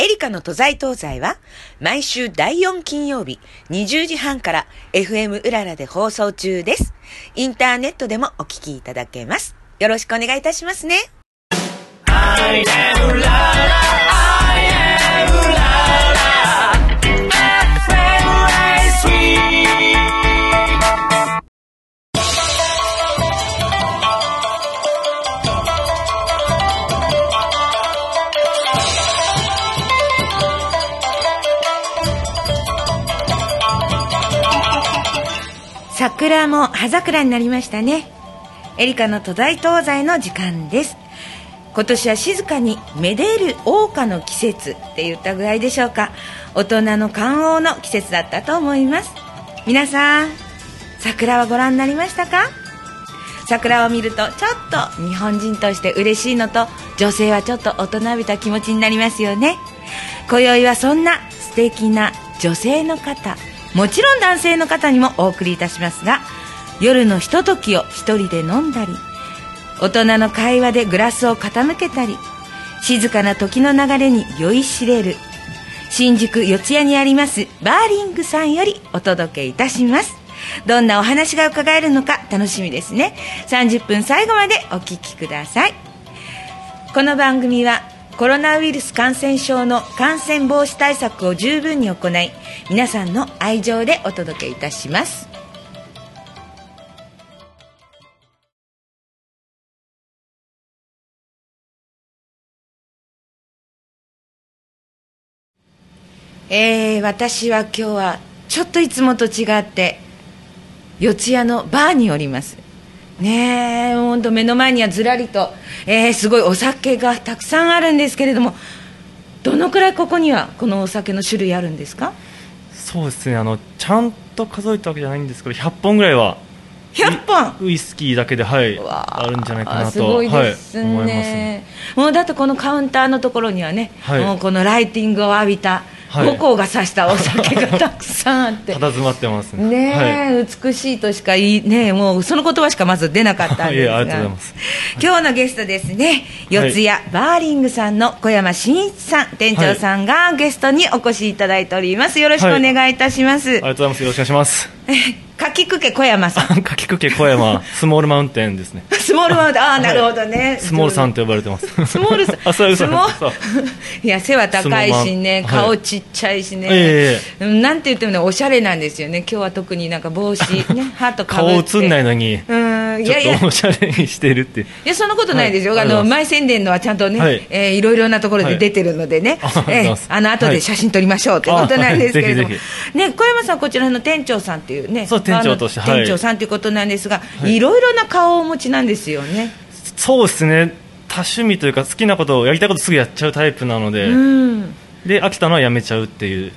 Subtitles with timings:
[0.00, 1.38] エリカの都在東西は
[1.80, 6.94] 毎週第4金曜日20時半から FM うららで放送中です。
[7.34, 9.56] インターネットでもお聞きいただけます。
[9.80, 10.94] よろしくお願いいたしますね。
[12.06, 13.50] I am ララ
[14.52, 14.70] I
[15.26, 15.67] am ラ
[36.18, 38.10] 桜も葉桜になりましたね。
[38.76, 40.96] エリカの都在東西の時間です。
[41.72, 46.10] 今年は静かにめでる桜花の季節って言ったぐらいでしょうか。
[46.56, 49.12] 大人の観桜の季節だったと思います。
[49.64, 50.30] 皆さん、
[50.98, 52.46] 桜はご覧になりましたか？
[53.46, 54.32] 桜を見るとちょっ
[54.96, 56.66] と日本人として嬉しいのと
[56.98, 59.56] 女性はちょっと大人びた気持ちになりますよね
[60.28, 63.36] 今宵はそんな素敵な女性の方
[63.78, 66.20] もちろん男性の方にもお送りいたしますが
[66.80, 68.92] 夜のひとときを一人で飲んだり
[69.80, 72.16] 大人の会話でグラスを傾けたり
[72.82, 75.14] 静かな時の流れに酔いしれる
[75.90, 80.16] 新宿四谷にありますバーリングさんよりお届けいたします。
[80.66, 83.16] どんなお話が伺えるのか楽しみですね。
[83.46, 85.74] 30分最後までお聞きください。
[86.94, 87.82] この番組は
[88.18, 92.32] コロナウイルス感染症の感染防止対策を十分に行い
[92.68, 95.28] 皆さんの愛情でお届けいたします。
[106.50, 110.00] えー、私は今日はちょっといつもと違って
[110.98, 112.67] 四谷のバーにおります。
[113.20, 115.52] ねえ本当目の前にはずらりと、
[115.86, 118.54] えー、すごいお酒がたくさんあるんですけれども
[119.42, 122.12] どのくらいここにはこのお酒の種類あるんですか？
[122.72, 126.38] そうですねあのちゃんと数えたわけじゃないんですけど100本ぐらいは
[126.94, 131.64] 100本ウイスキーだけではいあるんじゃないかなとすごいですね、
[131.96, 134.24] はい、もうだってこのカウンターのところにはね、はい。
[134.24, 136.26] もうこのライティングを浴びたはい。
[136.26, 140.46] 五光がさしたお酒がたくさんあって、佇まってますねはい。
[140.46, 144.02] 美しいとしか言いねえもうその言葉しかまず出なかったんですが。
[145.00, 146.24] 今日のゲストですね。
[146.50, 152.18] 四谷バーリングさんの小山真一さん店長さんがゲストにお越しいただいております。
[152.18, 154.02] よろしくお願いいたします、ありがとうございます。
[154.02, 154.70] よろしくお願いします
[155.38, 156.60] かきくけ小山さん。
[156.62, 158.82] かきくけ小山スモールマウンテンですね。
[159.00, 161.66] スモールマウンテンああなるほどね、スモールさんと呼ばれてます。
[161.86, 162.36] スモールさん。
[162.44, 163.32] あそうそうスモーそう。
[164.02, 169.18] いや背は高いしね顔ちっちゃいしね、えうんなんて言ってもねおしゃれなんですよね。
[169.18, 170.42] 今日は特になんか帽子
[170.74, 171.78] ねハットかぶ顔って。
[171.78, 172.40] 映んないのに。
[172.48, 172.57] うん
[173.00, 173.20] いちょや。
[173.20, 174.62] いやっとおしゃれにしてるって。
[174.62, 175.86] いやそんなことないですよ、はい。
[175.86, 177.46] あの前宣伝のはちゃんとね、はい。
[177.50, 185.80] えーいろいろなところで出てるのでね、はいえーあの後で写真撮りましょうということなんですけれども、ね、小山さん、こちらの店長さんっていうね、そう店長として。
[185.80, 187.56] 店長さんということなんですが、はい。
[187.56, 189.52] いろいろな顔をお持ちなんですよね。
[189.96, 190.74] そうですね。
[191.08, 194.74] 多趣味というか好きなことをやりたいことすぐやっちゃうタイプなので、うん
[195.08, 196.52] で飽きたのはやめちゃうっていう。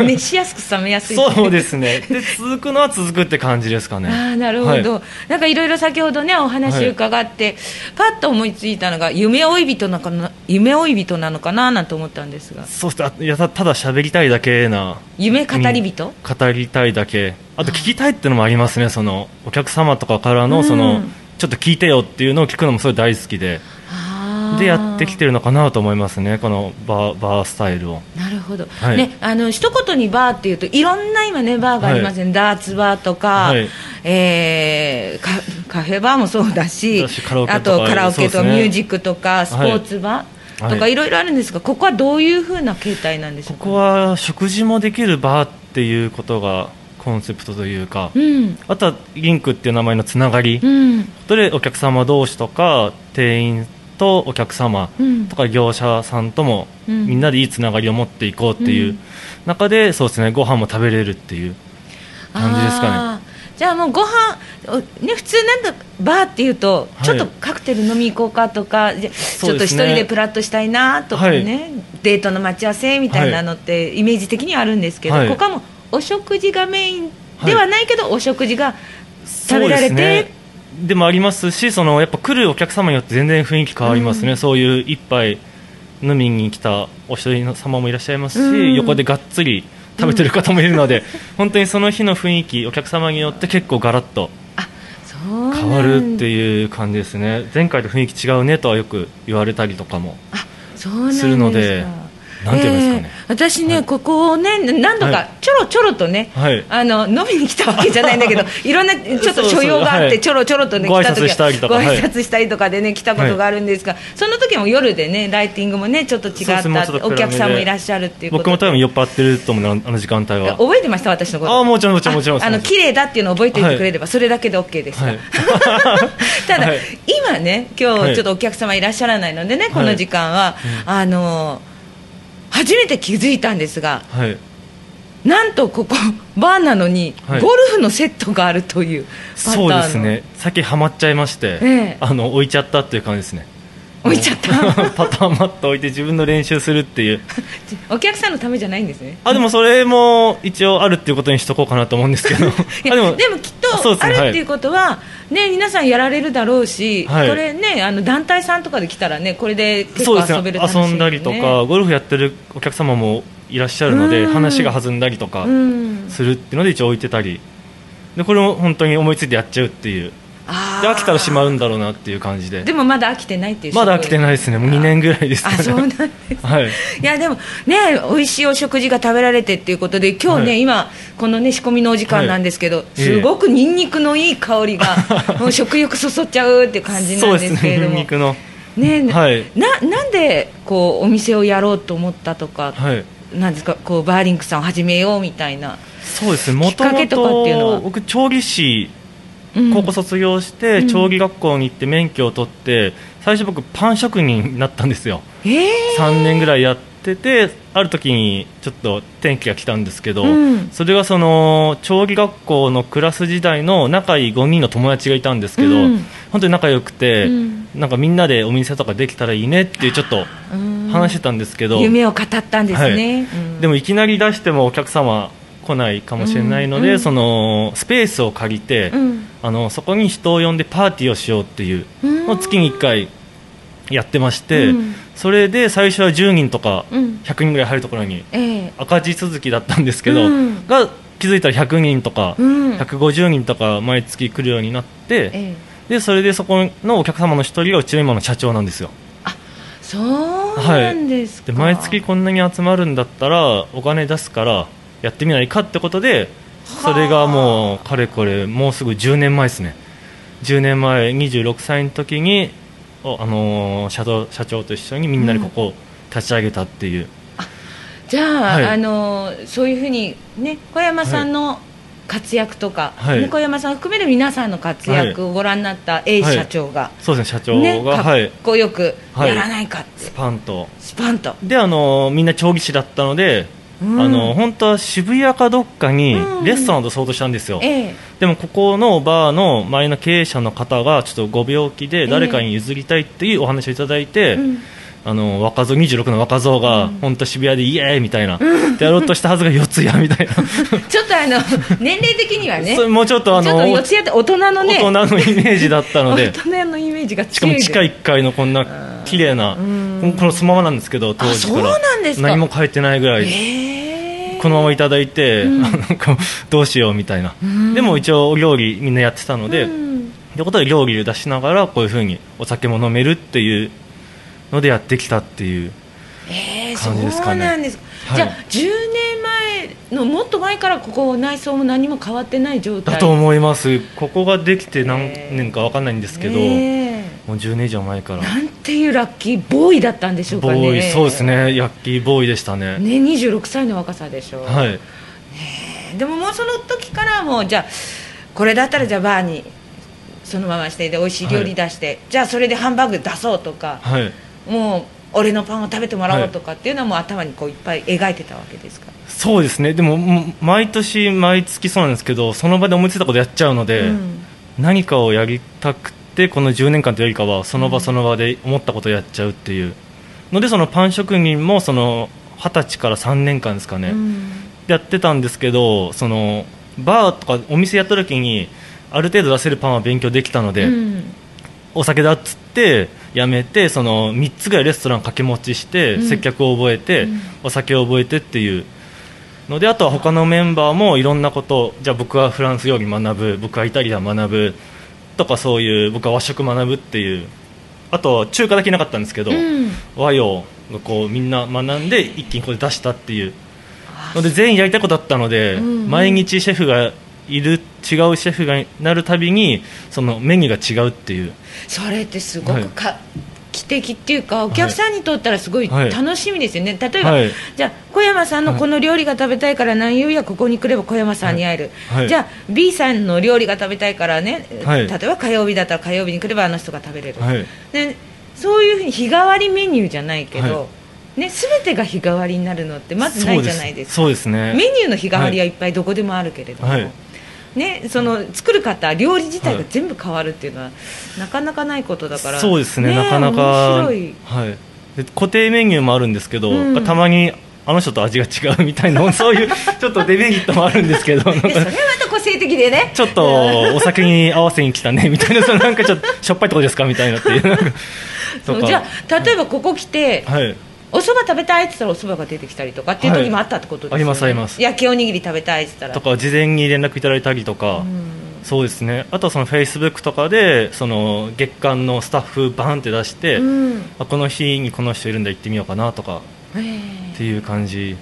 [0.00, 2.00] 熱しやすく冷めやすいそうですね。
[2.08, 4.10] で続くのは続くって感じですかね。
[4.10, 5.02] ああなるほど、はい。
[5.28, 7.56] なんかいろいろ先ほどねお話伺って、
[7.96, 12.66] パッと思いついたのが夢追い人なのかな夢追い人なのかななんて思ったんですが。
[12.66, 13.04] そうです。
[13.04, 14.98] あいやたただ喋りたいだけな。
[15.16, 17.34] 夢語り人、語りたいだけ。
[17.56, 18.90] あと聞きたいっていうのもありますね。
[18.90, 23.62] そのお客様とかからのその、うんちょっと聞いてよっていうのを聞くのもすごい大好きで
[24.58, 28.02] でやってきてるのかなと思いますねこのバーバースタイルを。
[28.16, 28.96] なるほど、はい。
[28.96, 33.68] ね、あの一言にバーっていうといろんな今ねバーがありますね、ダーツバーとか、はい。
[34.04, 35.22] えー
[35.68, 37.06] カカフェバーもそうだし
[37.48, 40.92] あとカラオケとミュージックとかスポーツバーとか、はい。
[40.92, 43.64] い、ろいろあるんですがここはどういうふうな形態なんでしょうか？
[43.64, 48.58] ここは食事もできるバーっていうことがコンセプトというか、うん。
[48.68, 51.08] あとはリンクっていう名前のつながり、うん。
[51.28, 53.66] それでお客様同士とか店員
[54.00, 55.28] とお客様うん。
[55.28, 57.06] とか業者さんともうん。
[57.06, 58.98] みんなでいいつながりを持っていこうっていううん。
[59.44, 61.54] 中でそうですねご飯も食べれるっていう
[62.32, 63.30] 感じですかね。
[63.58, 64.38] じゃあもうご飯
[64.68, 67.04] おね普通なんだバーっていうと、はい。
[67.04, 71.72] ちょっとカクテル飲み行こうかとかじゃちょっと一人でプラッとしたいなとかね、
[72.02, 75.28] デートの待ち合わせみたいなのってイメージ的にはあるんですけど、はい。
[75.28, 75.60] ここはもう
[75.92, 77.10] お食事がメイン
[77.44, 78.74] ではないけど、お食事が
[79.26, 80.39] 食べられて、ね
[80.86, 84.36] でもありますしそのやっぱ来るお客様によって全然雰囲気変わりますね、うん。
[84.36, 85.38] そういう一杯
[86.02, 88.74] 飲みに来たお一人様もいらっしゃいますし、うん。
[88.74, 89.64] 横でがっつり
[89.98, 91.02] 食べてる方もいるので、
[91.36, 94.30] 本当にその日の雰囲気お客様によって結構ガラッと
[95.54, 97.44] 変わるってういう感じですね。
[97.54, 100.16] 前回と雰囲気違うねとはよく言われたりとかも
[100.76, 101.84] するので
[102.44, 103.84] なんていうんですかね、えー私ね、はい。
[103.84, 105.14] ここをね何度はい。
[105.14, 106.64] かちょろちょろとね、はい。
[106.68, 111.98] あの飲みに来たわけじゃないんだけど いろんなちょっと所用があってちょろちょろとねご挨来た時ご挨はい。
[112.00, 120.56] 拶したりとかでね来たことがあるんですが、その時も夜でねライティングもねちょっと違ったお客さんもいらっしゃるっていうこと僕も多分酔っ払ってると思うなあの時間帯は。
[120.56, 121.52] 覚えてました私のこと。
[121.52, 125.18] あもちろんもちろんもちろんああの綺麗だっていうのを覚えておいてくれれば、それだけで OK です、はい。
[126.48, 126.78] ただ、はい。
[127.06, 130.92] 今ね今はい日ちょっとお客様いらっしゃらないのでね、この時間は、うん。
[130.92, 131.62] あの
[132.60, 134.36] 初めて気づいたんですがはい。
[135.24, 135.94] なんとここ
[136.36, 137.40] バーなのに、はい。
[137.40, 140.22] ゴルフのセットがあるというパターンそうのですね。
[140.36, 141.96] 先ハマっちゃいまして、ええ。
[142.00, 143.46] あの置いちゃったっていう感じですね
[144.02, 144.90] 置いちゃった。
[144.96, 147.20] パターンマット置いて自分の練習するっていう。
[147.90, 149.18] お客さんのためじゃないんですね。
[149.24, 152.46] あでもそれも一応あるっていうことにしとこうかなと思うんですけど。
[152.48, 152.48] い
[152.84, 155.00] やあでもきっとあるっていうことは、
[155.30, 157.28] ね、皆さんやられるだろうし、はい。
[157.28, 160.66] これねあの団体さんとかで来たらねこれで結構遊べるね。
[160.74, 164.32] 遊んだりとかゴルフやってるお客様もいらっしゃるのでうん。
[164.32, 166.06] 話が弾んだりとかうん。
[166.08, 167.40] するっていうので一応置いてたり。
[168.16, 170.12] でこれも本当に思いついてやっちゃうっていう
[170.82, 172.62] で飽きたらしまうんだろうなっていう感じで。
[172.64, 174.58] でもまだ飽きてないっていうまだ飽きてないですね。
[174.58, 175.56] もう2年ぐらいですかね。
[175.60, 176.64] あそうなんですはい。
[176.66, 176.68] い
[177.02, 177.36] やでも
[177.66, 177.76] ね
[178.10, 180.60] 美味しいお食事が食べられてっていうことで今日ね、はい。
[180.60, 184.86] 今このね仕込みのお時間なんですけど、ええすごくニンニクのいい香りが
[185.38, 188.36] もう食欲そそっちゃうっていう感じなん そうですねですけれどもニンニクの。
[188.76, 189.44] ねはい。
[189.56, 193.04] ななんでこうお店をやろうと思ったとか、はい
[193.38, 193.76] なんですか？
[193.84, 196.56] こうバーリンクさんを始めようみたいな、そうですね。
[196.56, 197.76] もきっかけとかっていうのは？
[197.76, 198.99] と僕調理師うん
[199.72, 200.58] 高校卒業しうん。
[200.58, 202.92] て調理学校に行って免許を取って
[203.22, 205.22] 最初僕パン職人になったんですよ。
[205.44, 205.68] えー。
[205.98, 210.68] 3年ぐらいやっててある時にちょっと転機が来たんですけど、うん。
[210.70, 216.04] それがその調理学校のクラス時代の仲いい5人の友達がいたんですけど、うん。
[216.32, 217.68] 本当に仲良くて、うん。
[217.74, 223.22] なんかみんなでお店とかできたらいいねっていうちょっとうん話してたんですけど、夢を語ったんですね、はい。
[223.22, 223.60] うん。
[223.60, 225.30] でもいきなり出してもお客様
[225.62, 232.26] 来ないかもしれないので、そのスペースを借りて、うんあのそこに人を呼んでパーティーをしようっていううん。
[232.26, 233.08] のを月に1回
[233.90, 234.94] やってまして、うん。
[235.14, 237.20] それで最初は10人とかうん。
[237.24, 238.72] 100人ぐらい入るところにええ。
[238.78, 240.66] 赤字続きだったんですけど、うん。
[240.66, 240.88] が
[241.18, 242.72] 気づいたら100人とか、うん。
[242.76, 245.94] 150人とか毎月来るようになって、ええ。
[245.94, 248.90] でそれでそこのお客様の一人がうちの今の社長なんですよ。
[249.82, 254.68] そうなんですか、で毎月こんなに集まるんだったらお金出すから
[255.02, 256.28] やってみないかってことで
[256.82, 259.74] それがもうかれこれもうすぐ10年前ですね。
[260.44, 262.50] 10年前26歳の時に
[263.04, 265.72] おあのー社長社長と一緒にみんなでここを
[266.14, 267.06] 立ち上げたっていう、
[268.08, 268.64] じゃあ,、はい。
[268.66, 271.60] あのそういうふうにね小山さんの
[272.08, 273.30] 活躍とか、はい。
[273.30, 276.34] 山さん含める皆さんの活躍をご覧になった A はい。
[276.34, 279.28] 社長が、そうですね社長ね、が、かっはいこよくはい。
[279.28, 280.66] やらないかって、スパンと。
[280.80, 286.44] スパンと、であのーみんな調理師だったので、うんあの本当は渋谷かどっかにうん。
[286.44, 287.94] レストランを出そうとしたんですよ、ええ。
[288.18, 294.58] でもここのバーの前の経営者の方がちょっとご病気で誰かに譲りたいっていうお話をいただいて、うん。
[295.02, 296.98] あの若造26の若造がうん。
[297.00, 298.38] 本当渋谷でイエーイみたいな、
[298.78, 300.34] でやろうとしたはずが四谷みたいな。
[300.88, 301.38] ちょっとあの
[301.80, 304.78] 年齢的にはねもうちょっとあのと四ツ谷って大人のね。
[304.82, 306.32] 大人のイメージだったので。
[306.36, 308.66] 大人のイメージがしかも地下1階のこんな
[309.10, 310.14] 綺麗なうん。
[310.18, 311.58] このそのままなんですけど当時から。
[311.60, 312.28] あそうなんですか？
[312.28, 315.62] 何も変えてないぐらい、ええこのままいただいて、うん。
[315.62, 316.16] なんか
[316.48, 317.74] どうしようみたいな、うん。
[317.74, 320.12] でも一応お料理みんなやってたので、うん。
[320.34, 323.70] ということで料理を出しながらこういうふうにお酒も飲めるっていう
[324.52, 325.72] のでやってきたっていう
[326.30, 327.40] えー、感じですかね。
[327.40, 328.16] そうなんですか、はい。
[328.16, 329.22] じゃあ10年
[329.90, 332.94] 前のもっと前からここ内装も何も変わってない状態。
[332.94, 333.80] だと思います。
[333.96, 336.89] ここができて何年か分かんないんですけど、え
[337.30, 338.22] もう10年以上前から。
[338.22, 341.54] ーなんていうラッキーボーイだったんでしょうかボねーイそうですね。
[341.54, 342.78] ヤッキーボーイでしたね。
[342.78, 344.80] ね26歳の若さでしょう、はい。
[345.96, 347.64] でももうその時からもうじゃあ
[348.34, 349.44] これだったらじゃあバーに
[350.24, 354.12] そのまましてで美味しい料理出して、じゃあそれでハンバーグ出そうとかはい。
[354.50, 354.82] もう
[355.12, 358.90] 俺のパンを食べてもらおうとかっていうのはもう頭にこういっぱい描いてたわけですか？
[359.06, 359.72] そうですね。
[359.72, 359.96] でも
[360.40, 364.18] 毎年毎月そうなんですけどその場で思いついたことやっちゃうので、うん。
[364.58, 369.74] 何かをやりたくてこの10年間というよりかはその場その場で思ったことをやっちゃうっていう。
[370.32, 374.30] のでそのパン職人もその20歳から3年間ですかね、うん。
[374.66, 376.44] やってたんですけどその
[376.78, 378.48] バーとかお店やった時に
[378.90, 381.04] ある程度出せるパンは勉強できたので、うん。
[381.74, 386.08] お酒だっつってやめてその3つぐらいレストラン掛け持ちして、うん。
[386.08, 387.20] 接客を覚えて、うん。
[387.44, 388.64] お酒を覚えてっていう
[389.48, 394.54] のであとは他のメンバーもいろんなことをじゃあ僕はフランス料理学ぶ僕はイタリアン学ぶ
[395.20, 397.26] とかそういう僕は和食学ぶっていう。
[397.90, 399.70] あと中華だけなかったんですけど、うん。
[399.94, 403.34] 和洋がこうみんな学んで一気にここで出したっていう。
[404.14, 405.90] ので全員やりたいことだったので、うんうん。
[405.90, 406.92] 毎日シェフが
[407.28, 411.34] いる違うシェフがなるたびにそのメニューが違うっていう。
[411.68, 412.98] それってすごくか、
[413.52, 415.90] 奇跡っていうかお客さんにとったらすごいはい。
[415.90, 417.30] 楽しみですよね、例えば、はい。
[417.56, 421.98] じゃあ小山さんのこの料理が食べたいから何曜日はここに来れば小山さんに会える、はい。
[421.98, 422.08] はい。
[422.08, 424.86] じゃあ B さんの料理が食べたいからね、はい。
[424.86, 427.46] 例えば火曜日だったら火曜日に来ればあの人が食べれる、はい。
[427.72, 427.96] で
[428.36, 430.66] そういうふうに日替わりメニューじゃないけど、は
[431.16, 433.94] ね、全てが日替わりになるのってまずないじゃないですか。
[433.96, 434.54] そうですね。
[434.54, 436.90] メニューの日替わりはいっぱいどこでもあるけれども、はい
[437.54, 440.70] ね、その作る方料理自体がはい全部変わるっていうのは、
[441.18, 442.38] なかなかないことだから。
[442.38, 443.78] そうですねなかなか。
[443.78, 444.14] 面白い。
[444.24, 444.56] はい、
[444.96, 446.84] で固定メニューもあるんですけど、うん。
[446.84, 447.32] たまに
[447.66, 451.64] あの人と味が違うみたいな そういうちょっとデメリットもあるんですけどそれはま
[452.00, 452.90] た個性的でね。
[452.94, 457.42] ちょっとお酒に合わせに来たねみたいなそのなんかちょっとしょっぱいとこですかみたいなっていう
[458.66, 460.56] じゃあ例えばここ来て、はい
[460.92, 464.60] お蕎麦食べたいって言ったらお蕎麦が出てきたりとかっていう時もあったってことですよね、はいありますあります。
[464.62, 465.94] 焼きおにぎり食べたいって言ったら。
[465.94, 467.84] とか事前に連絡いただいたりとか、
[468.42, 469.06] そうですね。
[469.10, 473.82] あとはそのフェイスブックとかでその月間のスタッフバーンって出して、うん。
[473.98, 476.22] あこの日にこの人いるんだ行ってみようかなとか。
[476.50, 477.96] っていう感じ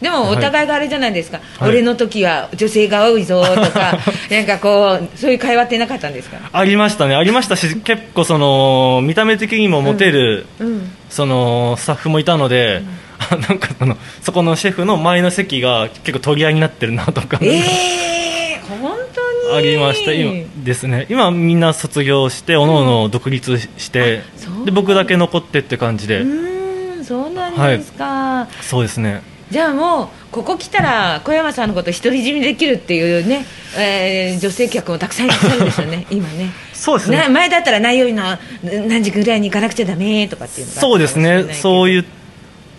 [0.00, 1.70] でもお互いがあれじゃないですか、はい。
[1.70, 3.98] 俺の時は女性が多いぞとか
[4.30, 6.36] なんかこうそういう会話ってなかったんですか？
[6.52, 7.16] ありましたね。
[7.16, 10.90] ありましたし結構その見た目的にもモテる、うん。
[11.10, 12.82] そのスタッフもいたので、
[13.18, 19.58] あなんかそのそこのシェフの前の席が結構取り合いになってるなとか、ええ本当に。
[19.58, 20.12] ありました。
[20.12, 21.06] 今ですね。
[21.08, 24.22] 今みんな卒業しておのおの独立して、
[24.64, 36.50] で僕だけ残ってって感じで、うーんそうなんですか、そうですねじゃあもうここ来たら小山さんのこと独り占めできるっていうね、えー女性客もたくさんいらっしゃるんですよね 今ね。
[36.74, 37.16] そうですね。
[37.16, 41.44] な前だったら何曜日の何時ぐらいに行かなくちゃダメとかっていうのがあそうですね。
[41.54, 42.04] そうういう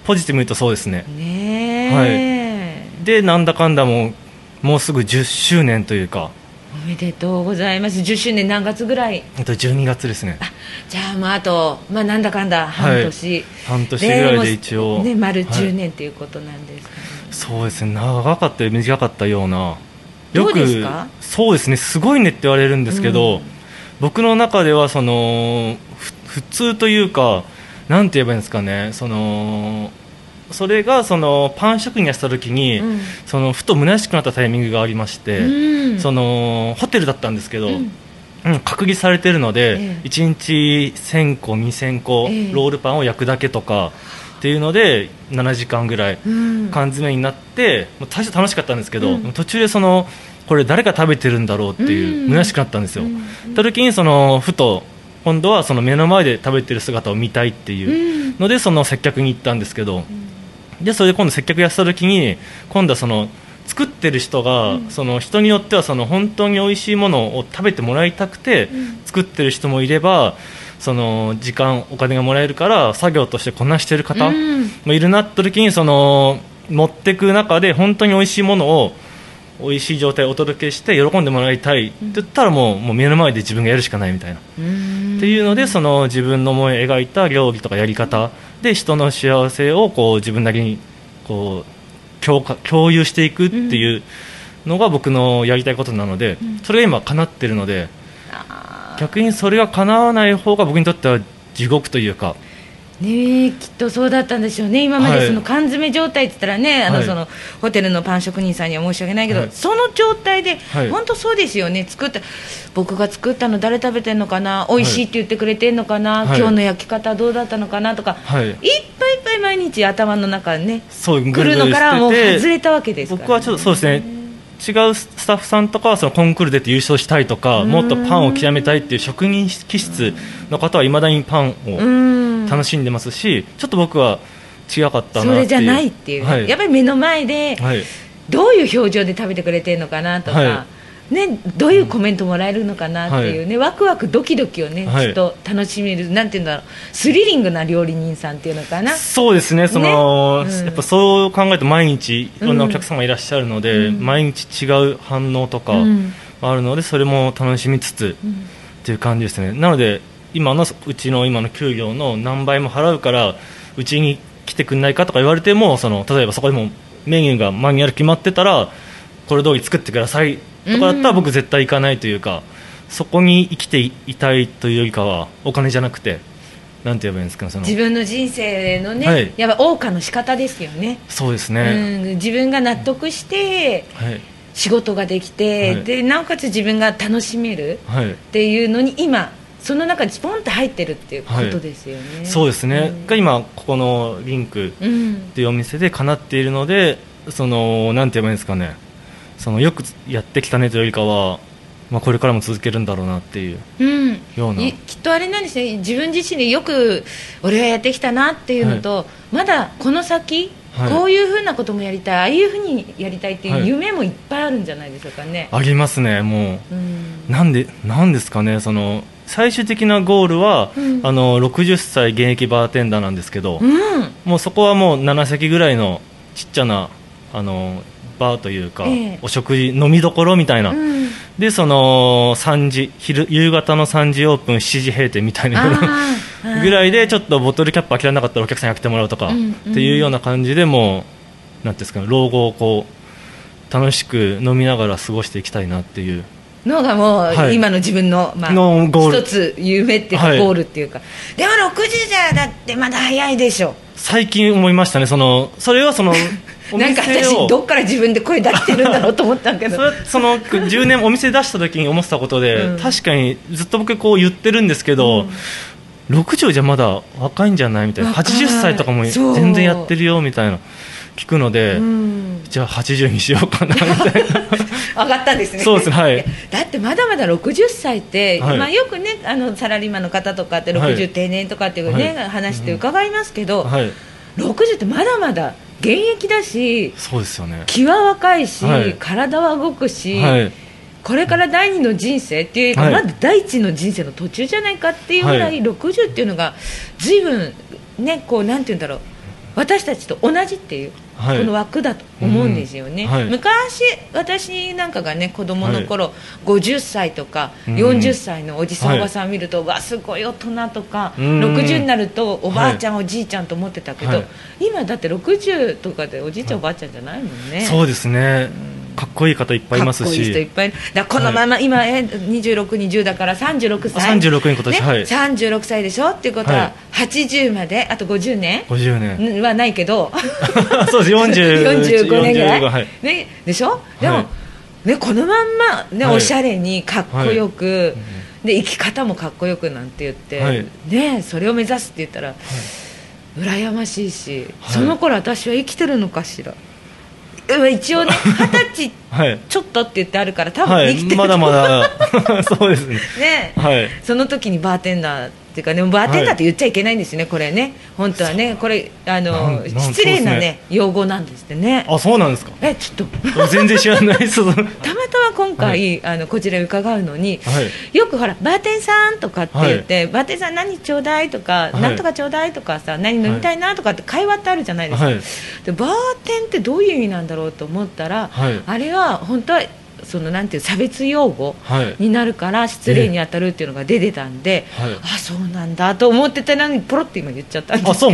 [0.06, 1.06] ポジティブに言うとそうですね。
[1.18, 4.14] ねえ、でなんだかんだもう
[4.62, 6.32] もうすぐ10周年というか
[6.72, 8.00] おめでとうございます。
[8.00, 9.24] 10周年何月ぐらい？
[9.40, 10.38] あと12月ですね。
[10.88, 15.04] じゃあまああと、まあ、なんだかんだ半年、半年ぐらいで一応。
[15.04, 15.52] ね丸はい。
[15.52, 17.94] 10年ということなんですかね、そうですね。
[17.94, 19.78] 長かったり短かったような。
[20.34, 21.08] どうですか？
[21.22, 21.78] そうですね。
[21.78, 23.42] すごいねって言われるんですけど、うん。
[24.00, 27.44] 僕の中ではそのふ普通というか
[27.88, 28.92] なんて言えばいいんですかね。
[28.94, 29.90] その
[30.52, 33.00] それがそのパン職人やってた時に、うん。
[33.26, 36.00] そのふと虚しくなったタイミングがありまして、うん。
[36.00, 37.92] そのホテルだったんですけど、うん。
[38.46, 40.08] うん隔離されてるので、ええ。
[40.08, 42.54] 1日1000個、2000個、ええ。
[42.54, 43.92] ロールパンを焼くだけとか
[44.38, 46.70] っていうので7時間ぐらいうん。
[46.72, 49.34] 缶詰になって、もう最初楽しかったんですけど、うん。
[49.34, 50.08] 途中でその
[50.48, 52.30] これ誰が食べてるんだろうっていう、うん。
[52.30, 53.54] 虚しくなったんですよ、うん。
[53.56, 54.84] た時にそのふと
[55.24, 60.04] 今度はその目の前で食べてる姿を見たいっていうので、その接客に行ったんですけど、
[60.82, 62.38] でそれで今度接客やってた時に
[62.70, 63.30] 今度はその
[63.66, 68.68] 作ってる人が、その人によってはその本当に美味しいものを食べてもらいたくて
[69.06, 70.34] 作ってる人もいれば
[70.80, 74.72] その時間お金がもらえるから作業としてこなしてる方うん。
[74.86, 78.92] もいるなって時にその持ってく中で本当に美味しいものを
[79.60, 81.88] 美味しい状態でお届けして喜んでもらいたい。
[81.88, 84.40] って言ったらもうもう目の前で自分がやるしかないみたいな。
[84.58, 85.18] うん。
[85.18, 88.32] っていうのでその自分の思い描いた料理とかやり方。
[88.62, 90.80] で人の幸せをこう自分なりに
[91.28, 94.04] こう共か共有していくっていう
[94.66, 97.88] のが僕のやりたいことなので、それが今叶ってるので
[98.32, 101.20] あ逆にそれが叶わない方が僕にとっては
[101.54, 102.49] 地獄というかー
[103.02, 104.84] ねえきっとそうだったんでしょうね。
[104.84, 105.20] 今まはい。
[105.22, 107.06] でその缶詰状態って言ったらね、あのはい。
[107.06, 107.28] その
[107.62, 109.50] ホテルのパン職人さんには申し訳ないけど、はい。
[109.52, 110.90] その状態で、はい。
[110.90, 111.86] 本当そうですよね。
[111.88, 112.20] 作った
[112.74, 114.68] 僕が作ったの誰食べてんのかな？
[114.70, 116.40] 美味しいって言ってくれてんのかな、はい。
[116.40, 117.96] 今日の焼き方どうだったのかな？
[117.96, 118.50] とか、はい。
[118.50, 124.20] いっぱいいっぱい毎日頭の中にねそうぐ来るのからもう外れたわけですから、僕はちょっとそうですね。
[124.60, 130.14] 違うスタッフさんとかはそのコンクール出て優勝したいとかもっとパンを極めたいっていう職人気質
[130.50, 132.19] の方はいまだにパンをうん
[132.50, 134.20] 楽しんでますし、ちょっと僕は
[134.76, 135.26] 違かったなっていう。
[135.26, 136.48] それじゃないっていう、はい。
[136.48, 137.84] やっぱり目の前ではい。
[138.30, 140.66] どういう表情で食べてくれてるのかなとか、は
[141.10, 145.08] ね、どういうコメントもらえるのかなっていうね、ワクワクドキドキをね、はい。
[145.08, 148.92] きっと楽しめるなんていうんだろうスリリングな料理人さんっていうのかな。
[148.92, 150.52] そうですねそのね。
[150.52, 150.66] うん。
[150.66, 154.06] やっぱそう考えると毎日いろんなお客様いらっしゃるので、うん。
[154.06, 156.14] 毎日違う反応とかうん。
[156.42, 158.16] あるので、それも楽しみつつ
[158.82, 159.52] っていう感じですね。
[159.52, 160.02] なので
[160.34, 163.36] 今のうちの今の給料の何倍も払うから
[163.78, 166.70] うちに来てくんないかとか言われてもその例えばそこでも
[167.06, 168.70] メニューがマニュアル決まってたら
[169.28, 171.16] これ通り作ってくださいとかだったらうん。
[171.16, 172.42] 僕絶対行かないというか、
[172.90, 176.20] そこに生きていたいというよりかはお金じゃなくて
[176.84, 177.66] なんて言えばいいんですかその。
[177.66, 179.34] 自分の人生のね、はい。
[179.38, 181.00] やっぱ謳歌の仕方ですよね。
[181.08, 184.22] そうですね、うん、自分が納得してはい。
[184.54, 185.84] 仕事ができて、はい。
[185.84, 188.12] でなおかつ自分が楽しめるはい。
[188.12, 189.32] っていうのに今
[189.62, 193.08] その中にスポンと入ってるっていうことですよね、そうですね、うん。
[193.08, 196.98] が今ここのリンクうんっていうお店で叶っているので
[197.30, 198.76] そのなんて言えばいいんですかね。
[199.38, 201.40] そのよくやってきたねというよりかは、
[201.92, 204.62] まあ、これからも続けるんだろうなっていううん、ような。
[204.64, 205.78] いきっとあれなんですね。
[205.78, 207.06] 自分自身でよく
[207.42, 210.92] 俺はやってきたなっていうのと、まだこの先、はい。
[210.92, 213.68] こういうふうなこともやりたいああいうふうにやりたいっていうはい。
[213.68, 216.76] 夢もいっぱいあるんじゃないでしょうかね、ありますねもう。
[216.76, 217.26] ん。
[217.30, 221.02] うなんでなんですかねその最終的なゴールは、うん。
[221.04, 223.80] あの60歳現役バーテンダーなんですけど、うん。
[224.26, 226.02] もうそこはもう7席ぐらいの
[226.34, 226.90] ちっちゃな
[227.32, 227.84] あの
[228.18, 229.20] バーというか、ええ。
[229.22, 231.10] お食事飲みどころみたいな、うん。
[231.38, 235.64] でその3時昼夕方の3時オープン7時閉店みたいな
[236.64, 239.52] ぐらいでちょっとボトルキャップ開けられなかったらお客さんに開けてもらうとか、うんうん。
[239.52, 241.06] っていうような感じでも
[241.64, 242.88] うなんですかね老後をこ
[243.70, 246.24] う楽しく飲みながら過ごしていきたいなっていう
[246.66, 247.56] のがもう、はい。
[247.56, 250.40] 今の自分の,、まあ、一つ夢っていうか、はい。
[250.40, 251.02] ゴールっていうか。
[251.38, 253.76] でも60じゃだってまだ早いでしょ。
[253.96, 256.14] 最近思いましたねそのそれはその
[256.72, 259.76] お なんか私どっから自分で声出してるんだろうと思ったけど。
[259.76, 262.80] それその10年お店出した時に思ってたことで、うん。
[262.80, 265.28] 確かにずっと僕こう言ってるんですけど、
[266.10, 268.12] 60じゃまだ若いんじゃないみたいな。
[268.12, 268.36] 若い。
[268.36, 270.60] 80歳とかも全然やってるよみたいな
[271.20, 272.42] 聞くので、うん。
[272.50, 274.42] じゃあ80にしようかなみたいな。
[275.04, 275.64] 上がったんですね。
[275.64, 276.18] そうですはい。
[276.18, 278.58] やだってまだまだ60歳って、はい。
[278.58, 280.96] まあ、よくねあのサラリーマンの方とかってはい。
[280.96, 282.30] 60定年とかっていうね、はい。
[282.30, 283.92] 話って伺いますけど、はい。
[284.38, 287.64] 60ってまだまだ現役だしそうですよね。
[287.66, 288.96] 気は若いし、はい。
[288.98, 290.52] 体は動くし、はい。
[291.04, 292.94] これから第二の人生っていうか、はい。
[292.94, 295.58] まだ第一の人生の途中じゃないかっていうぐらはい。
[295.58, 296.54] い、60っていうのが
[296.98, 297.54] 随分
[297.98, 299.00] ねこうなんて言うんだろう。
[299.56, 301.40] 私たちと同じっていう、はい。
[301.40, 303.26] この枠だと思うんですよね、うんはい。
[303.26, 303.84] 昔
[304.14, 306.14] 私なんかがね子供の頃、
[306.46, 307.76] 50歳とかうん。
[307.76, 311.42] 40歳のおじさん、はいおばさん見るとわすごい大人とか、うん。
[311.42, 314.26] 60になるとおばあちゃん、おじいちゃんと思ってたけど、はい。
[314.62, 317.62] 今だって60とかでおじいちゃん、おばあちゃんじゃないもんね。
[317.62, 318.50] そうですね
[318.96, 320.48] かっこいい方いっぱいいますし。
[320.54, 324.10] ぱいいるだこのまま、今え26、20だから36歳。
[324.10, 327.08] あ36に今年ねはい36歳でしょっていうことは、はい。
[327.08, 330.12] 80まであと50年50年はないけど。
[330.92, 331.16] そうです。
[331.16, 332.88] 40 45年ぐらい、45はい。
[333.02, 333.82] ね、でしょ？
[334.02, 334.22] でも、は
[334.86, 334.88] い。
[334.90, 336.16] ね、このまんま、ねはい。
[336.16, 337.96] おしゃれにかっこよく、
[338.44, 340.66] で生き方もかっこよくなんて言って、はい。
[340.88, 342.34] ね、それを目指すって言ったら、
[343.38, 344.74] 羨ましいし、はい。
[344.74, 346.52] その頃私は生きてるのかしら。
[346.52, 346.69] うん
[347.70, 351.90] 一応ね 二十歳はいちょっとって言ってあるから多はい分生きてる、まだまだ。
[352.44, 352.96] そうですね。
[353.20, 353.90] ね、はい。
[354.04, 355.30] その時にバーテンダー
[355.60, 357.74] っていうかねバーテンダーって言っちゃいけないんですよね、これね。
[357.98, 358.56] 本当はね。
[358.60, 361.86] これあの失礼なね用語なんですってね。
[361.88, 362.52] あそうなんですか？
[362.62, 363.48] えちょっと。
[363.48, 364.18] 全然知らない。
[364.20, 367.98] ですはいたまたま今回、あのこちら伺うのに、はい。
[367.98, 371.82] よくほらバーテンさんとかって言って、バーテンさん何ちょうだいとか、はい。
[371.82, 375.20] なんとかちょうだいとかさ何飲みたいなとかって会話ってあるじゃないですか、はい。
[375.66, 375.92] でバー
[376.24, 378.62] テンってどういう意味なんだろうと思ったら、はい。
[378.66, 379.62] あれは本当は
[380.04, 381.96] そのなんていう差別用語はい。
[382.00, 384.94] になるから失礼に当たるっていうのが出てたんで、はい。
[385.02, 388.10] あそうなんだと思ってたのにポロって今言っちゃったんですあそ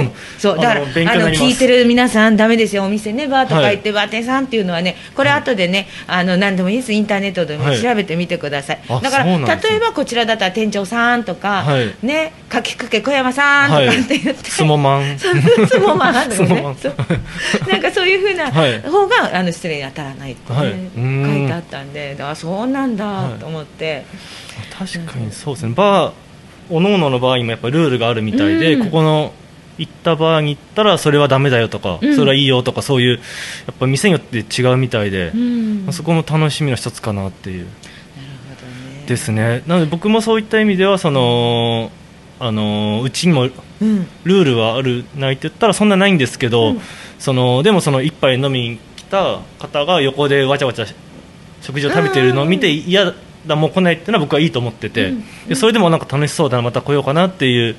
[0.53, 0.91] うだからあの
[1.29, 6.93] 聞いてる皆さんダメですよお店ねバーとかはい行って、バーテンさんっていうのはねこれ後でねあの何でもいいです。
[6.93, 11.95] インターネットでもはい調べてみてください、あだから例えばこちらだったら店長さんとか、はい。
[12.05, 15.35] ねかきくけ小山さんとかって言って、スモマンそう
[15.67, 16.81] スモマンとかスモマンね
[17.69, 18.81] なんかそういうふうなはい。
[18.81, 24.05] 方があの失礼に当たらないって、ね書いてあったんであそうなんだと思って、
[24.77, 25.73] 確かにそうですね。
[25.75, 26.13] バー
[26.69, 28.85] おのののバーにもやっぱルールがあるみたいで、うん。
[28.85, 29.33] ここの
[29.77, 32.15] 行ったバーに行ったらそれはダメだよとか、うん。
[32.15, 33.19] それはいいよとかそういうや
[33.71, 35.83] っぱ店によって違うみたいで、うん。
[35.85, 37.65] まあそこも楽しみの一つかなっていう。
[37.65, 37.69] なる
[38.55, 38.67] ほど
[39.01, 39.05] ね。
[39.07, 39.63] ですね。
[39.67, 41.91] なので僕もそういった意味ではその
[42.39, 43.49] あのうちにも
[43.81, 44.07] うん。
[44.23, 46.81] ルールはあるないって言ったらそんなないんですけど、うん
[47.17, 50.85] そのでもその一杯飲みに来た方が横でわちゃわちゃ
[51.61, 53.13] 食事を食べてるのを見て嫌
[53.47, 55.23] だもう来ないっていうのは僕はいいと思ってて、うん。
[55.47, 57.75] でそれでもなんか楽しそうだなまた来ようかなっていう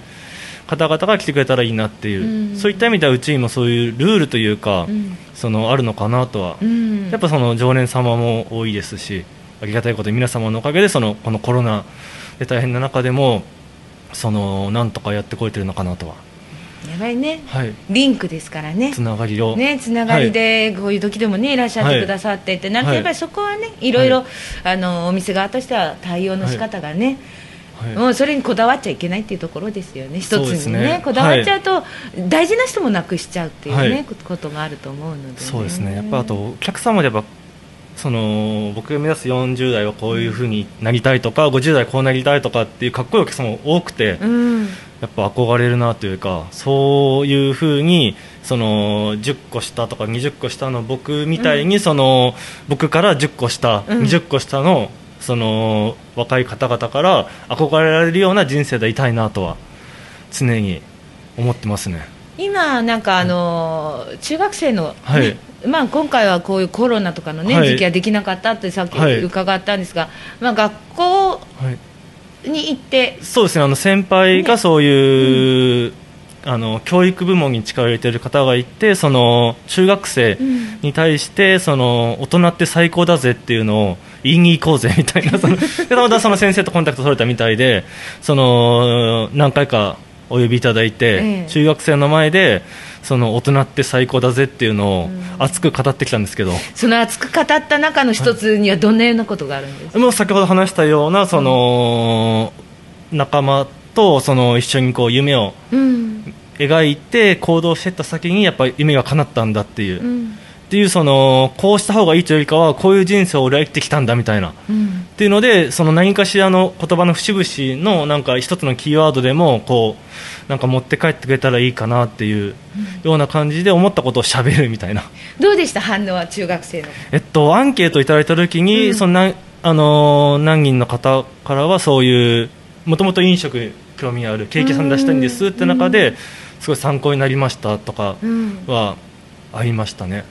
[0.66, 2.56] 方々が来てくれたらいいなっていう、うん。
[2.56, 5.16] そういった意味ではうちにもそういうルールというか、うん。
[5.34, 7.10] そのあるのかなとは、うん。
[7.10, 9.24] やっぱその常連様も多いですし
[9.62, 11.84] ありがたいことに皆様のおかげでそのこのコロナ
[12.38, 13.42] で大変な中でも
[14.12, 16.14] そのなんとかやってこれてるのかなとは、
[16.90, 17.42] やばいね。
[17.46, 18.92] はい、リンクですからね。
[18.92, 24.24] つながりを、ね、つながりでこういう時でもねいらっしゃってくださってってなるとはいやっぱりそこはねいろいろ
[24.64, 27.18] あのお店側としては対応の仕方がね
[27.76, 27.94] はい。
[27.94, 30.80] もうそれにこだわっちゃいけないっていうところですよね一つにね。
[30.80, 31.82] ねこだわっちゃうと、
[32.28, 34.04] 大事な人もなくしちゃうっていうね、はい。
[34.04, 35.96] ことがあると思うので、ね、そうですね。
[35.96, 37.24] やっぱあとお客様でやっぱ
[37.96, 44.68] その僕が目指す40代はこういうふうになりたいとか50代こうなりたいとかっていうかっこいいお客様も多くて、うん。
[45.00, 52.34] やっぱ憧れるなというかそういうふうにその10個下とか20個下の僕みたいに、その
[52.68, 54.02] 僕から10個下、うん。
[54.02, 59.56] 20個下のその若い方々から憧れられるような人生でいたいなとは
[60.30, 60.82] 常に
[61.36, 62.06] 思ってますね。
[62.38, 67.68] 今なんかあのー中学生の、ねはいまあ、今回はこういうコロナとかの、ねはい。
[67.68, 69.22] 時期はできなかったってさっきはい。
[69.22, 70.08] 伺ったんですが、
[70.40, 71.38] まあ、学校は
[72.44, 72.48] い。
[72.48, 75.92] に行ってそうですねあの先輩がそういう、
[76.44, 80.66] あの教育部門に力を入れている方がいてその中学生うん。
[80.82, 87.84] に対してその大人って最高だぜっていうのを言いに行こうぜみたいな そのでたまたまその先生とコンタクト取れたみたいで
[88.22, 89.96] その何回か
[90.28, 91.50] お呼びいただいて、ええ。
[91.50, 92.62] 中学生の前で
[93.02, 102.52] その大人って最高だぜっていうのを熱く語ってきたんですけど、その熱く語った中の一つにはどんなようなことがあるんですか、もう先ほど話したようなその、
[103.12, 106.34] 仲間とその一緒にこう夢をうん。
[106.58, 110.30] 描いて行動していった先にやっぱり夢が叶ったんだっていう、
[110.66, 114.48] っうんていうそのこうした方がいいというよりかはこういう人生を俺は生きてきたんだみたいな。
[114.50, 115.06] っうん。
[115.16, 119.96] ていうのでその何かしらの言葉の節々のなんか一つのキーワードでもこ
[120.48, 122.54] うなんか持って帰ってくれたらいいかなっていう
[123.04, 125.04] ような感じで思ったことをしゃべるみたいな。
[125.38, 125.80] どうでした？
[125.80, 126.88] 反応は中学生の。
[127.12, 128.94] えっと、アンケートをいただいたときに、うん。
[128.94, 132.50] そのなあのー何人の方からはそういう
[132.84, 136.14] もともと飲食に興味あるケーキ屋さん出したいんですって中で、
[136.60, 138.64] すごい参考になりましたとかうん。
[138.66, 138.96] は
[139.52, 140.24] ありましたね、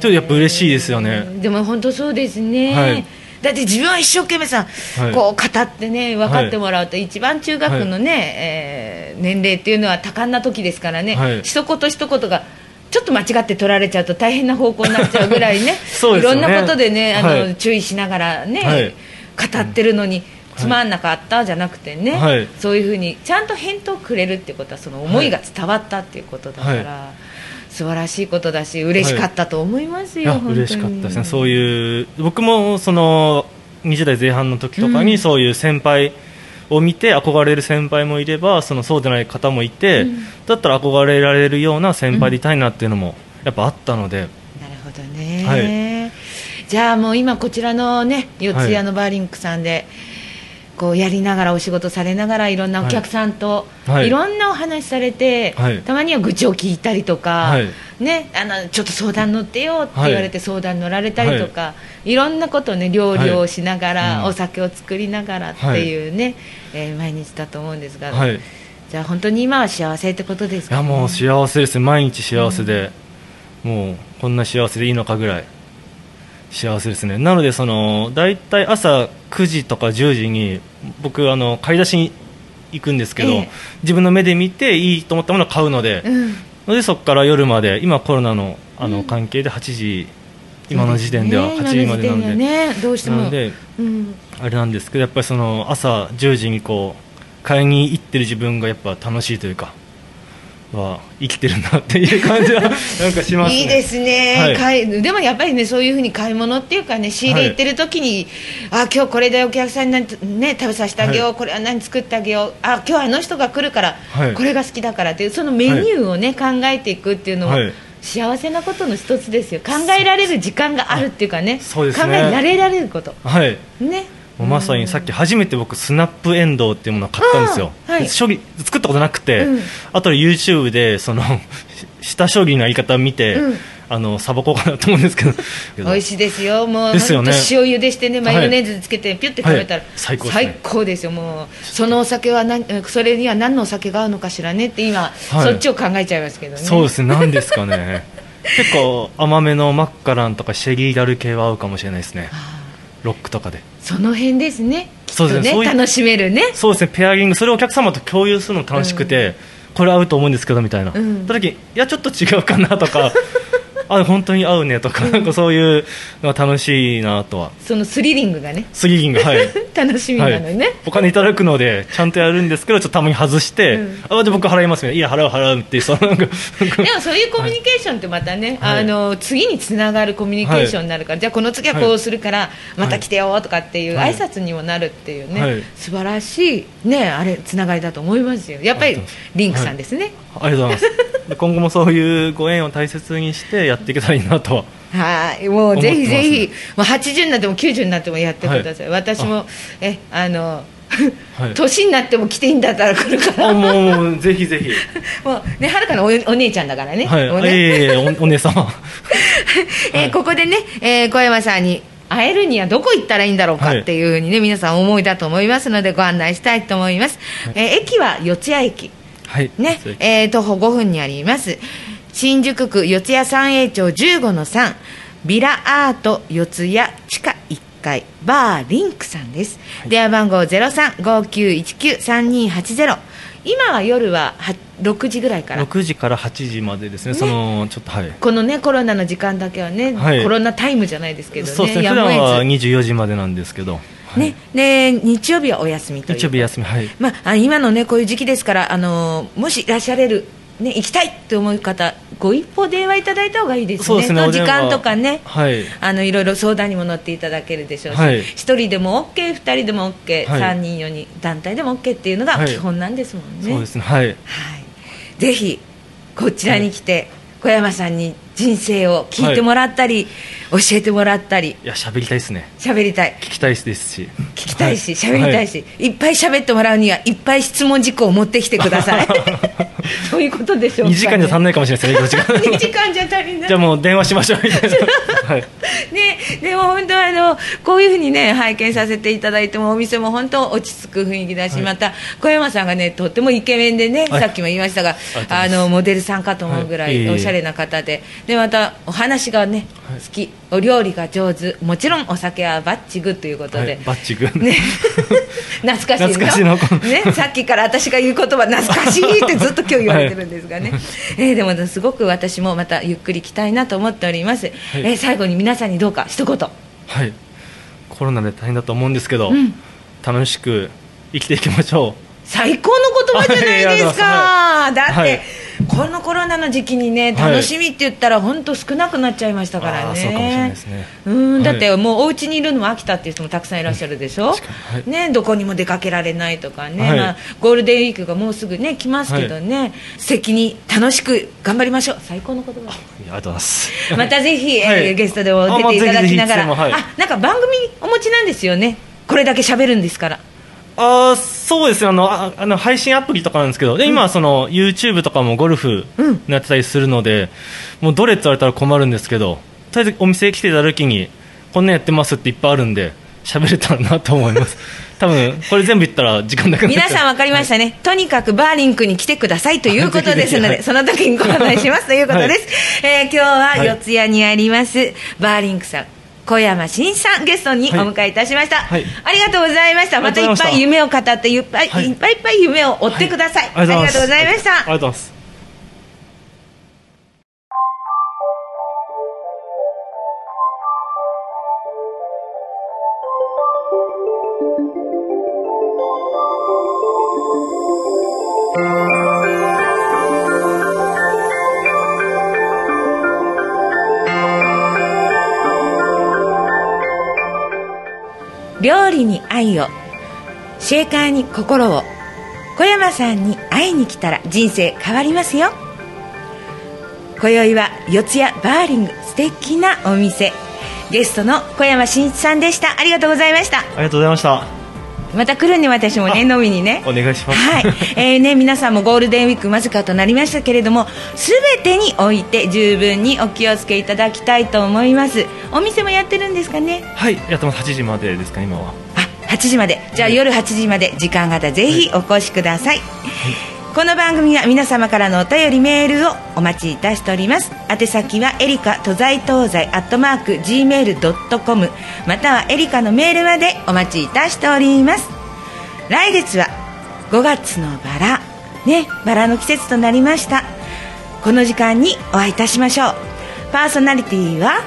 [0.00, 3.04] ちょっとやっぱ嬉しいですよね、でも本当そうですね、はい。
[3.42, 4.66] だって自分は一生懸命さ、
[4.98, 5.12] はい。
[5.12, 11.42] こう語ってね分かってもらうと、一番中学のね、えー年齢っていうのは多感な時ですからね、はい。
[11.42, 12.42] 一言一言が
[12.90, 15.74] ちょっと間違って取られちゃうと大変な方向になっちゃうぐらいね。
[15.86, 16.40] そうですよね。
[16.40, 17.54] いろんなことでねあの、はい。
[17.56, 18.94] 注意しながらね、はい。
[19.52, 20.22] 語ってるのに。
[20.56, 22.46] つまんなかったじゃなくてね、はい。
[22.60, 27.12] そういうふうにちゃんと返答をくれるってことはその思いが伝わったっていうことだから、は
[27.74, 30.26] 素晴らしいことだし嬉しかったと思いますよ、い。
[30.26, 30.56] や本当に。
[30.58, 31.24] 嬉しかったですね。
[31.24, 33.46] そういう僕もその
[33.82, 35.06] 20代前半の時とかうん。
[35.06, 36.12] にそういう先輩
[36.70, 40.18] を見て憧れる先輩もいればそのそうでない方もいて、うん。
[40.46, 44.30] だったら憧れられるような先輩でいたいなっていうのもやっぱあったので、なる
[44.84, 46.10] ほどね、は
[46.68, 49.84] じゃあもう今こちらのね四谷のバーリンクさんで、
[50.76, 54.08] こうやりながらお仕事されながらいろんなお客さんと、はい。
[54.08, 55.82] い、ろんなお話されて、はい。
[55.82, 57.68] たまには愚痴を聞いたりとか、はい。
[58.00, 66.34] ね、あのちょっと相談乗ってよって言われて相談乗られたりとか、い、ろんなことね料理をしながら、お酒を作りながらっていうね、
[66.72, 68.12] えー毎日だと思うんですが、
[68.90, 71.78] じゃあ本当に今は幸せってことですか、ね、やもう幸せです。
[71.78, 72.90] ね毎日幸せで、
[73.62, 75.44] もうこんな幸せでいいのかぐらい
[76.54, 77.18] 幸せですね。
[77.18, 80.60] なのでその大体朝9時とか10時に
[81.02, 82.12] 僕あの買い出しに
[82.72, 83.48] 行くんですけど、ええ。
[83.82, 86.34] 自分の目で見ていいと思ったものを買うので、うん。
[86.68, 89.04] のでそこから夜まで今コロナのあのうん。
[89.04, 90.06] 関係で8時、
[90.70, 93.16] 今の時点では8時までなんで、ねどうしても。
[93.18, 94.14] なのでうん。
[94.40, 99.72] あれなんですけどやっぱりその朝10時にこう買いに行ってる自分がやっぱ楽しいというか
[100.74, 103.60] は生きてるなっていう感じは なんかしますね。
[103.60, 104.56] いいですね、はい。
[104.56, 108.26] 買いでもやっぱりねそういうふうに買い物っていうかね仕入れ行ってる時に、
[108.70, 110.06] あ今日これでお客さんに何、
[110.40, 111.34] ね、食べさせてあげよう、はい。
[111.36, 114.34] これは何作ってあげようあ今日あの人が来るから、はい。
[114.34, 117.72] これが好きだからっていうそのメニューをね、考えていくっていうのも、はい。
[118.02, 119.62] 幸せなことの一つですよ。
[119.64, 121.60] 考えられる時間があるっていうかねね。
[121.64, 123.14] 考えられられること。
[123.24, 123.56] はい。
[123.80, 124.04] ね
[124.38, 128.04] もうまさにさっき初めて僕スナップエンドウっていうものを買ったんですよ、はい。
[128.04, 129.60] で処理作ったことなくて、うん。
[129.92, 131.22] あとで YouTube でその
[132.02, 133.58] 下処理のやり方を見て、うん。
[133.86, 135.32] あのサボこうかなと思うんですけど。
[135.76, 137.32] 美味しいですよ、もうですよね。
[137.50, 139.90] 塩茹でしてね、マヨネーズつけて、ピュって食べたら、はい。
[139.96, 140.42] 最高ですね。
[140.42, 146.62] 最高ですよ、もう、そのお酒は何、それには何のお酒が合うのかしらねって、今、そっちを考えちゃいますけどね。
[146.62, 147.14] そうですね。
[147.14, 148.04] 何ですかね。
[148.56, 152.30] 結構甘めのマッカランとかシェリーダル系は合うかもしれないですね。
[153.02, 155.50] ロックとかでその辺ですね、そうですね。
[155.50, 156.42] そういう楽しめるね。
[156.54, 156.90] そうですね。
[156.90, 157.34] ペアリング。
[157.34, 159.34] それをお客様と共有するの楽しくて、
[159.74, 161.26] これ合うと思うんですけどみたいな、うん。
[161.26, 163.12] た時いやちょっと違うかなとか
[163.88, 165.84] あ本当に合うねとかなんかそういう
[166.22, 167.52] のが楽しいなとは。
[167.60, 168.66] そのスリリングがね。
[168.72, 169.48] スリリングはい。
[169.74, 174.04] 楽しみなのよね、はい、お金いただくのでちゃんとやるんですけどちょっとたまに外して、うん。
[174.04, 176.26] あじゃあ僕払いますねいや払う払うっていうそのなんか
[176.82, 178.80] でもそういうコミュニケーションってまたね、はい。
[178.80, 184.14] あの次につながるコミュニケーションになるから、じゃあこの次はこうするから、また来てよとかっていうはい。
[184.14, 185.62] 挨拶にもなるっていうね、はい。
[185.76, 188.60] 素晴らしいねあれつながりだと思いますよ。
[188.62, 188.98] やっぱり
[189.34, 190.12] リンクさんですね。
[190.40, 191.03] ありがとうございます。
[191.03, 191.03] で
[191.36, 194.56] 今後もそういうご縁を大切にしてやっていけたらいいなと。
[194.56, 199.44] ははいもうぜひぜひ、まあ、80になっても90になってもやってください、私も
[199.80, 200.62] えあの、
[201.36, 201.54] はい。
[201.54, 203.48] 年になっても来ていいんだったら来るから。
[203.48, 204.70] あもうぜひぜひ。
[205.24, 207.42] もうねはるかのおお姉ちゃんだからね,、はい。
[207.42, 207.80] ね。
[207.80, 208.72] いえおお姉様。
[209.92, 213.78] えーここでね、えー小山さんに会えるにはどこ行ったらいいんだろうかはい。
[213.80, 217.18] っていうふうにね、皆さん思いだと思いますのでご案内したいと思います、
[217.54, 218.90] えー駅は四谷駅
[219.26, 219.50] はい。
[219.58, 221.58] ね、えー徒歩5分にあります。
[222.12, 224.74] 新宿区四谷三栄町15の3
[225.24, 226.72] ビラアート四谷
[227.08, 228.04] 地下1階。
[228.24, 232.98] バーリンクさんです、電話番号0359193280
[233.44, 235.66] 今は夜はは6時ぐらいから。
[235.66, 237.12] 6時から8時までですね。
[237.14, 238.10] そのちょっとはい。
[238.18, 240.22] このねコロナの時間だけはね、はい。
[240.22, 241.52] コロナタイムじゃないですけどね。
[241.52, 241.88] そうですね。
[241.88, 243.80] 普段は得24時までなんですけど、ず
[244.16, 246.88] ねで日曜日はお休みという日曜日休みはい。
[246.98, 250.24] まあ、あ今のねこういう時期ですから、あのーもしいらっしゃれる、
[250.60, 253.84] ね、行きたいと思う方ご一報電話いただいた方がいいですね。
[253.86, 255.20] そうですねの時間とかね。
[255.24, 255.64] はい。
[255.80, 258.20] あのいろいろ相談にも乗っていただけるでしょうし、はい。
[258.22, 260.40] 一人でも OK、二人でも OK、はい。
[260.40, 262.46] 三人、四人、団体でも OK っていうのがはい。
[262.46, 263.50] 基本なんですもんね。
[263.50, 264.06] そうですねはい。
[264.06, 264.16] はい、
[265.18, 265.60] ぜひ
[266.16, 267.08] こちらに来て、
[267.42, 270.06] 小山さんに人生を聞いてもらったり、
[270.50, 271.56] 教えてもらったり。
[271.62, 272.48] いや喋りたいですね。
[272.58, 273.16] 喋りたい。
[273.20, 274.08] 聞きたいですし。
[274.34, 279.06] 聞きたいしは喋、りたいし、い、っぱい喋ってもらうにはいっぱい質問事項を持ってきてください。
[280.10, 282.52] そういうことでしょうか、ね、2時間じゃ足んないかもしれないですね4時間。
[282.52, 283.48] 2時間じゃ足りない。
[283.48, 284.40] じゃあもう電話しましょう。
[284.42, 284.76] みたいな
[285.26, 285.44] はい。
[285.92, 291.62] ね、でも本当あのこういうふうにね拝見させていただいてもお店も本当落ち着く雰囲気だし、はい。
[291.62, 294.20] また小山さんがねとってもイケメンでね、はい。
[294.20, 294.96] さっきも言いましたが
[295.28, 297.08] あのモデルさんかと思うぐらはい。
[297.08, 300.00] おしゃれな方で、でまたお話がね、はい。
[300.00, 301.56] 好きお料理が上手。
[301.60, 304.26] もちろんお酒はバッチグーということで、はいバッチグ。
[304.38, 304.56] ね、
[305.62, 310.72] 懐かしいの懐かしいのね、さっきから私が言う言葉懐かしいってずっと今日言われてるんですがね、
[311.18, 316.36] えーでもすごく私もまたゆっくり来たいなと思っております、えー最後に皆さんにどうか一言。
[316.86, 317.12] はい。
[317.88, 319.54] コロナで大変だと思うんですけど、うん。
[320.04, 320.70] 楽しく
[321.12, 322.76] 生きていきましょ最高の
[323.12, 324.74] 言葉じゃないですか、はい。
[324.74, 327.32] だって、はいこのコロナの時期にねはい。
[327.32, 330.00] 楽しみって言ったら本当少なくなっちゃいましたからね。
[330.00, 330.86] そうかもしれないですね。
[331.06, 334.34] うんだってはもうお家にいるのも飽きたっていう人もたくさんいらっしゃるでしょ、は
[334.86, 336.98] いね、どこにも出かけられないとかね、はい。
[336.98, 341.98] まあ、ゴールデンウィークがもうすぐね来ますけどね、素敵に楽しく頑張りましょう。
[342.00, 342.70] 最高の言葉。
[342.70, 343.70] ありがとうございます。
[343.96, 346.42] またぜひ、えーはいゲストでも出ていただきながら。
[346.42, 346.98] あ,、あまあぜひぜひいつでもはい。
[346.98, 347.46] なんか番組
[347.80, 348.76] お持ちなんですよね。
[349.06, 350.20] これだけ喋るんですから
[350.76, 356.22] あーそうですねあのああの配信アプリとかなんですけどで今はその YouTube とかもゴルフうん。
[356.26, 357.28] やってたりするので、
[357.80, 359.38] もうどれって言われたら困るんですけど
[359.72, 361.08] とりあえずお店来ていた時に
[361.52, 362.92] こんなんやってますっていっぱいあるんで
[363.24, 364.56] 喋れたらなと思います。
[364.98, 370.62] 多分これ全部言ったら時間なく皆さん分かりましたね、とにかくバーリンクに来てくださいということですので、はい。
[370.62, 372.48] その時にご案内しますということです、
[372.86, 373.66] えー今日ははい。
[373.66, 375.86] 四谷にあります、バーリンクさん
[376.26, 377.88] 小山真さんゲストにおはい。
[377.88, 378.84] 迎えいたしました、はい。
[379.04, 380.00] ありがとうございました。
[380.00, 380.20] また。
[380.20, 385.13] いっぱい夢を語っていっぱい、はいい、っぱいいっぱい夢を追ってください、ありがとうございました、ありがとうございます
[409.04, 409.68] 理に愛を
[410.58, 411.82] シェーカーに心を
[412.56, 415.50] 小山さんに会いに来たら人生変わりますよ。
[417.20, 420.32] 今宵は四谷バーリング素敵なお店。
[420.90, 422.78] ゲストの小山真一さんでした。
[422.78, 423.60] ありがとうございました。
[423.60, 424.64] ありがとうございました。
[425.14, 426.82] また来るね私もね飲みにね。
[426.86, 427.38] お願いします。
[427.38, 427.64] はい、
[427.96, 435.26] えーね、皆さんもゴールデンウィーク間近となりましたけれども全てにおいて十分にお気をつけいただきたいと思います。
[435.52, 436.82] お店もやってるんですかね？
[436.96, 437.58] はいやってます。
[437.58, 438.74] 8時までですか今は。
[438.93, 438.93] あ
[439.28, 439.80] 8時まで。
[439.94, 442.80] じゃあ夜8時まで時間があったらぜひお越しください、
[443.74, 447.50] この番組は皆様からのお便りメールをお待ちいたしております。
[447.68, 451.70] 宛先はエリカ都在東西アットマーク Gmail.com
[452.06, 455.08] またはエリカのメールまでお待ちいたしております。
[455.88, 456.46] 来月は
[457.10, 458.20] 5月のバラ。
[458.64, 460.44] ねバラの季節となりました。
[461.22, 462.94] この時間にお会いいたしましょう。
[463.50, 464.62] パーソナリティは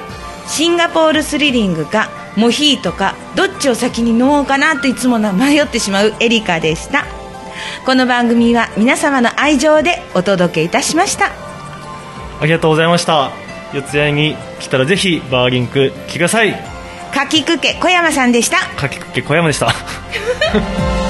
[0.46, 7.04] シンガポールスリリングかモヒートかどっちを先に飲もうかなといつも迷ってしまうエリカでした。
[7.84, 11.32] この番組は皆様の愛情でお届けいたしました。
[12.40, 13.32] ありがとうございました。
[13.74, 16.54] 四谷に来たらぜひバーリンク来てください。
[17.12, 18.58] かきくけ小山さんでした。
[18.76, 19.72] かきくけ小山でした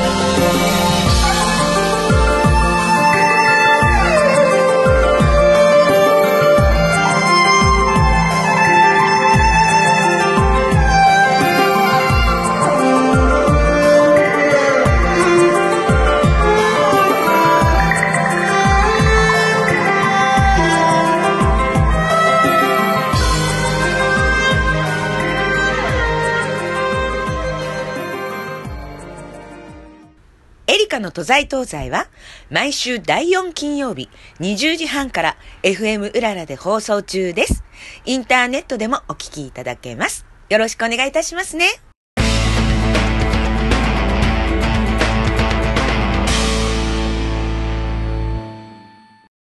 [31.09, 32.07] の都在東西は
[32.51, 34.09] 毎週第4金曜日
[34.40, 37.64] 20時半から FM うららで放送中です。
[38.05, 40.27] インターネットでもお聞きいただけます。
[40.49, 41.88] よろしくお願いいたしますね。